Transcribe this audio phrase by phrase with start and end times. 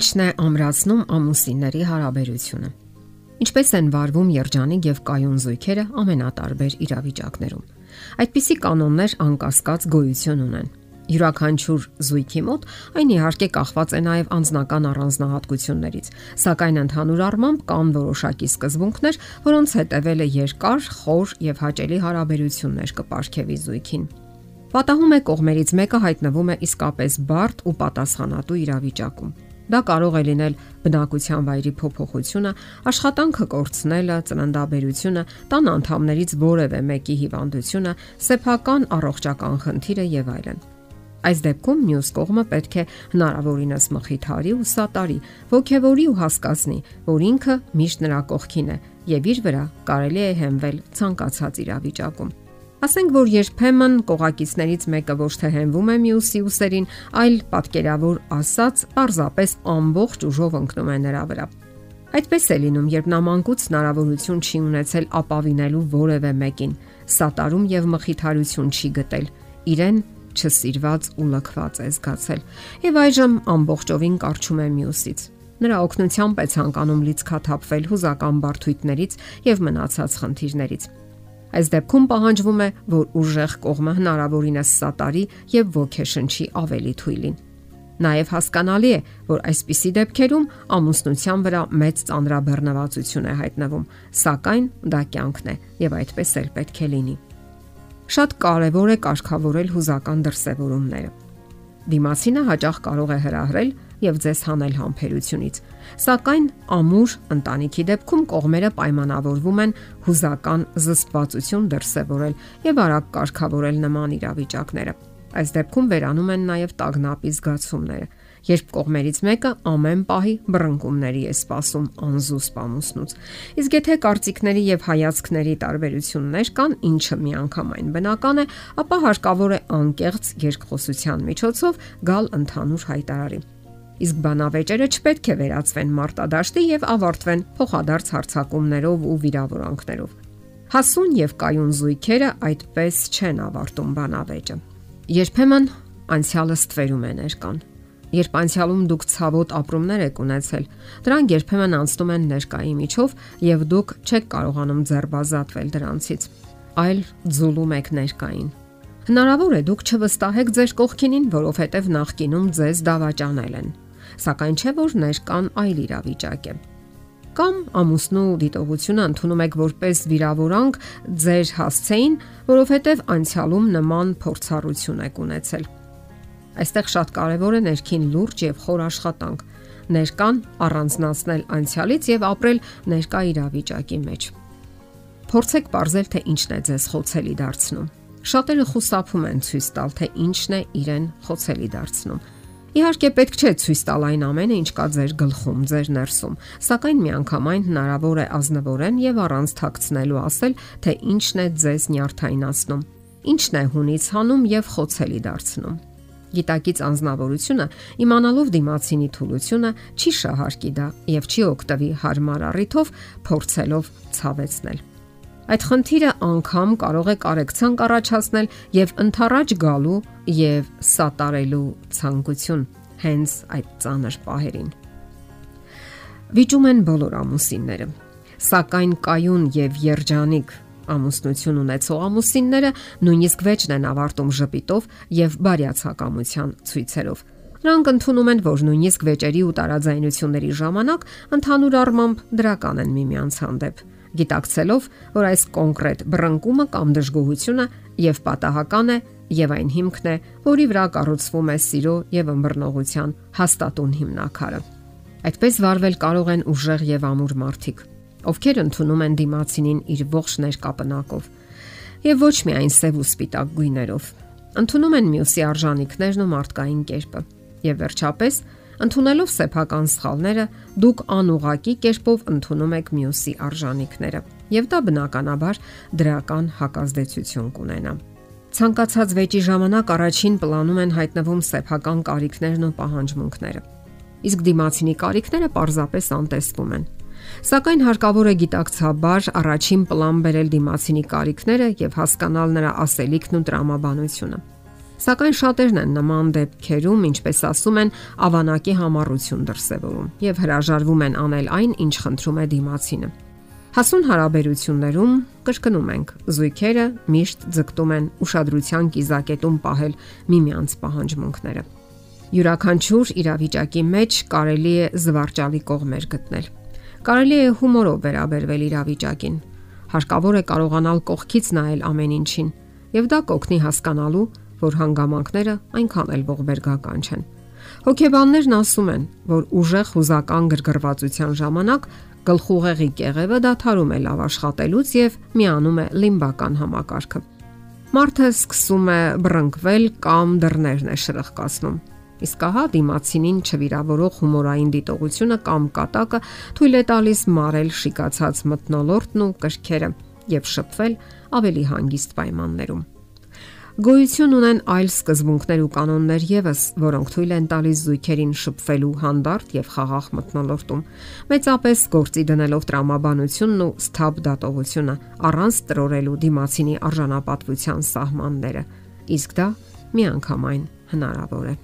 [0.00, 2.68] Ինչն է ամրացնում ամուսինների հարաբերությունը։
[3.44, 7.66] Ինչպես են վարվում երջանիկ եւ կայուն զույգերը ամենատարբեր իրավիճակներում։
[8.24, 10.70] Այդպիսի կանոններ անկասկած գոյություն ունեն։
[11.10, 12.64] Յուրաքանչյուր զույգի մոտ
[13.02, 16.10] այն իհարկե կախված է նաև անձնական առանձնահատկություններից,
[16.46, 24.08] սակայն ընդհանուր առմամբ կան որոշակի սկզբունքներ, որոնց հետևելը երկար, խոր եւ հաճելի հարաբերություններ կպարգևի զույգին։
[24.70, 29.32] Պատահում է կողմերից մեկը հայտնվում է իսկապես բարդ ու պատասխանատու իրավիճակում
[29.70, 32.52] Դա կարող է լինել բնակության վայրի փոփոխությունը,
[32.90, 37.94] աշխատանքը կորցնելը, ծննդաբերությունը, տան անդամներից որևէ մեկի հիվանդությունը,
[38.26, 40.60] սեփական առողջական խնդիրը եւ այլն։
[41.20, 45.18] Այս դեպքում մյուս կողմը պետք է հնարավորինս մխիթարի ու սատարի,
[45.52, 46.78] ողքեվորի ու հասկացնի,
[47.10, 48.78] որ ինքը միշտ նրա կողքին է
[49.14, 52.39] եւ իր վրա կարելի է հենվել ցանկացած իրավիճակում։
[52.80, 56.86] Ասենք որ երբեմն կողակիցներից մեկը ոչ թե հենվում է մյուսի ուսերին,
[57.20, 61.44] այլ պատկերավոր ասած, պարզապես ամբողջ ուժով ընկնում է նրա վրա։
[62.16, 66.72] Այդպես է լինում, երբ նա մանկուց հնարավորություն չի ունեցել ապավինելու որևէ մեկին,
[67.20, 69.28] սատարում եւ մխիթարություն չի գտել,
[69.76, 70.00] իրեն
[70.40, 72.40] չսիրված ու լքված է զգացել։
[72.88, 75.26] Եվ այժմ ամբողջովին կարճում է մյուսից։
[75.60, 79.16] Նրա օգնությամբ է ցանկանում լիցքաթափվել հուզական բարթույթներից
[79.50, 80.88] եւ մնացած խնդիրներից։
[81.50, 85.22] Այս դեպքում պահանջվում է, որ ուժեղ կողմը հնարավորինս սատարի
[85.54, 87.38] եւ ոգեշնչի ավելի թույլին։
[88.00, 90.44] Նաև հասկանալի է, որ այսպիսի դեպքերում
[90.76, 93.82] ամուսնության վրա մեծ ծանրաբեռնվածություն է հայտնվում,
[94.20, 97.16] սակայն դա կյանքն է եւ այդպես էլ պետք է լինի։
[98.10, 101.10] Շատ կարևոր է կարգավորել հուզական դրսևորումները։
[101.90, 103.70] Դիմացինը հաճախ կարող է հրահրել
[104.04, 105.60] եւ ձեզ հանել համբերությունից։
[106.06, 106.48] Սակայն
[106.78, 109.76] ամուր ընտանիքի դեպքում կողմերը պայմանավորվում են
[110.08, 112.34] հուզական զսպվածություն դրսևորել
[112.70, 114.98] եւ արագ կարգավորել նման իրավիճակները։
[115.30, 118.06] Այս դեպքում վերանում են նաեւ տագնապի զգացումները,
[118.48, 123.14] երբ կողմերից մեկը ամեն պահի բռնկումների է սпасում անզուս պամուսնուց։
[123.62, 128.48] Իսկ եթե կարծիքների եւ հայացքների տարբերություններ կան, ինչը միանգամայն բնական է,
[128.82, 131.80] ապա հարկավոր է անկեղծ երկխոսության միջոցով
[132.10, 133.42] գալ ընդհանուր հայտարարի
[134.00, 140.14] իսկ բանավեճերը չպետք է վերածվեն մարտադաշտի եւ ավարտվեն փոխադարձ հարցակումներով ու վիրավորանքներով։
[140.70, 144.56] Հասուն եւ կայուն զույգերը այդպես չեն ավարտում բանավեճը։
[145.20, 145.66] Երբեմն
[146.16, 147.58] անցյալը ստվերում է ներկան։
[148.10, 150.64] Երբ անցյալում դուք ցավոտ ապրումներ եք ունեցել,
[151.06, 153.12] դրանք երբեմն անցնում են ներկայի միջով
[153.46, 156.26] եւ դուք չեք կարողանում ձերբազատվել դրանցից,
[156.80, 157.04] այլ
[157.38, 158.48] ձուլում եք ներկային։
[159.10, 163.70] Հնարավոր է դուք չվստահեք ձեր կողքինին, որովհետև նախկինում ձեզ դավաճանել են
[164.26, 166.54] սակայն չէ որ ներկան այլ իրավիճակ է
[167.40, 170.78] կամ ամուսնու դիտողությունը ընդունում եք որպես վիրավորանք
[171.24, 172.16] ձեր հասցեին,
[172.48, 175.68] որովհետև անցյալում նման փորձառություն եք ունեցել։
[176.60, 179.44] Այստեղ շատ կարևոր է ներքին լուրջ եւ խոր աշխատանք,
[179.94, 182.60] ներկան առանձնացնել անցյալից եւ ապրել
[182.90, 184.28] ներկա իրավիճակի մեջ։
[185.30, 187.88] Փորձեք ողրել թե ինչն է ձեզ խոցելի դարձնում։
[188.30, 192.20] Շատերը խուսափում են ցույց տալ, թե ինչն է իրեն խոցելի դարձնում
[192.70, 196.34] Իհարկե պետք չէ ցույց տալ այն ամենը, ինչ կա ձեր գլխում, ձեր ներսում,
[196.66, 200.54] սակայն միանգամայն հնարավոր է ազնվորեն եւ առանց թաքցնելու ասել,
[200.86, 202.84] թե ինչն է ձեզ նյարդայնացնում,
[203.34, 205.80] ինչն է հունից հանում եւ խոցելի դարձնում։
[206.30, 207.66] Գիտակից անznավորությունը
[208.06, 212.94] իմանալով դիմացինի թուլությունը չի շահարկի դա եւ չի օգտվի հարմար առիթով
[213.26, 214.89] փորձելով ցավեցնել։
[215.50, 219.98] Այդ խնդիրը անգամ կարող է կարեկցանք առաջացնել եւ ընթառաջ գալու
[220.40, 221.64] եւ սատարելու
[221.96, 222.64] ցանկություն
[223.00, 224.70] հենց այդ ծանր պահերին։
[226.30, 227.86] Վիճում են բոլոր ամուսինները,
[228.50, 230.52] սակայն կայուն եւ երջանիկ
[230.90, 232.70] ամուսնություն ունեցող ամուսինները
[233.06, 237.24] նույնիսկ վեճն են ավարտում ժպիտով եւ բարյացակամության ցույցերով։
[237.60, 241.02] Նրանք ընդունում են, որ նույնիսկ վեճերի ու տարաձայնությունների ժամանակ
[241.36, 243.82] ընդհանուր առմամբ դրական են միմյանց հանդեպ
[244.18, 247.66] գիտակցելով, որ այս կոնկրետ բռնկումը կամ դժգոհությունը
[248.00, 248.98] եւ պատահական է
[249.30, 250.14] եւ այն հիմքն է,
[250.46, 254.60] որի վրա կառուցվում է սիրո եւ ըմբռնողության հաստատուն հիմնակարը։
[255.30, 257.82] Այդպես վարվել կարող են ուժեղ եւ ամուր մարդիկ,
[258.30, 261.28] ովքեր ընդունում են դիմացինին իր ողջ ներկապնակով
[262.00, 264.06] եւ ոչ միայն սև ու սպիտակ գույներով։
[264.60, 267.20] Ընդունում են մյուսի արժանինքներն ու մարդկային կերպը։
[267.60, 268.38] Եվ վերջապես
[268.80, 270.44] Ընթունելով սեփական սխալները,
[270.80, 274.20] դուք անուղակի կերպով ընդունում եք մյուսի արժանինքները,
[274.56, 275.60] եւ դա բնականաբար
[276.00, 277.92] դրական հակազդեցություն կունենա։
[278.50, 283.60] Ցանկացած վեճի ժամանակ առաջին պլանում են հայտնվում սեփական կարիքներն ու պահանջմունքները։
[284.30, 286.88] Իսկ դիմացինի կարիքները պարզապես անտեսվում են։
[287.50, 294.40] Սակայն հարկավոր է գիտակցաբար առաջին պլան բերել դիմացինի կարիքները եւ հասկանալ նրա ասելիքն ու տրամաբանությունը։
[295.00, 297.90] Սակայն շատերն են նման դեպքերում, ինչպես ասում են,
[298.26, 303.08] ավանակի համառություն դրսևորում եւ հրաժարվում են անել այն, ինչ խնդրում է դիմացինը։
[303.70, 305.12] Հասուն հարաբերություններում
[305.46, 309.94] կրկնում ենք, զույգերը միշտ ձգտում են ուշադրության կիզակետում պահել
[310.34, 311.62] միմյանց պահանջմունքները։
[312.30, 316.50] Յուրաքանչյուր իրավիճակի մեջ կարելի է զվարճալի կողմեր գտնել։
[317.08, 319.36] Կարելի է հումորով վերաբերվել իրավիճակին։
[319.94, 322.50] Հարկավոր է կարողանալ կողքից նայել ամեն ինչին,
[323.00, 324.26] եւ դա կօգնի հասկանալու,
[324.60, 327.26] որ հանգամանքները այնքան էլ ողբերգական չեն։
[327.84, 331.86] Հոգեբաններն ասում են, որ ուժեղ հուզական գրգռվածության ժամանակ
[332.28, 337.22] գլխուղեղի կեղևը դադարում է լավ աշխատելուց եւ միանում է լիմբական համակարգը։
[337.90, 341.80] Մարդը սկսում է բռնկվել կամ դռներն է շրխկացնում։
[342.20, 346.22] Իսկ ահա դիմացինին չվիրավորող հումորային դիտողությունը կամ կատակը
[346.60, 349.92] թույլ է տալիս մարել շիկացած մտնոլորտն ու կրքերը
[350.36, 350.96] եւ շփվել
[351.40, 352.88] ավելի հանգիստ պայմաններում։
[353.80, 359.70] Գոյություն ունեն այլ սկզբունքներ ու կանոններ եւս, որոնք թույլ են տալիս զույգերին շփվելու հանդարտ եւ
[359.72, 360.82] խաղաղ մտնոլորտում,
[361.30, 364.96] մեծապես գործի դնելով տրամաբանությունն ու սթաբ դատողությունը
[365.30, 368.64] առանց տրորելու դիմացինի արժանապատվության սահմանները։
[369.16, 369.50] Իսկ դա
[369.96, 371.54] միանգամայն հնարավոր է։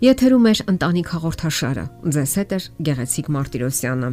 [0.00, 1.86] Եթերում է ընտանիք հաղորդաշարը։
[2.16, 2.60] Ձեզ հետ է
[2.90, 4.12] Գեղեցիկ Մարտիրոսյանը։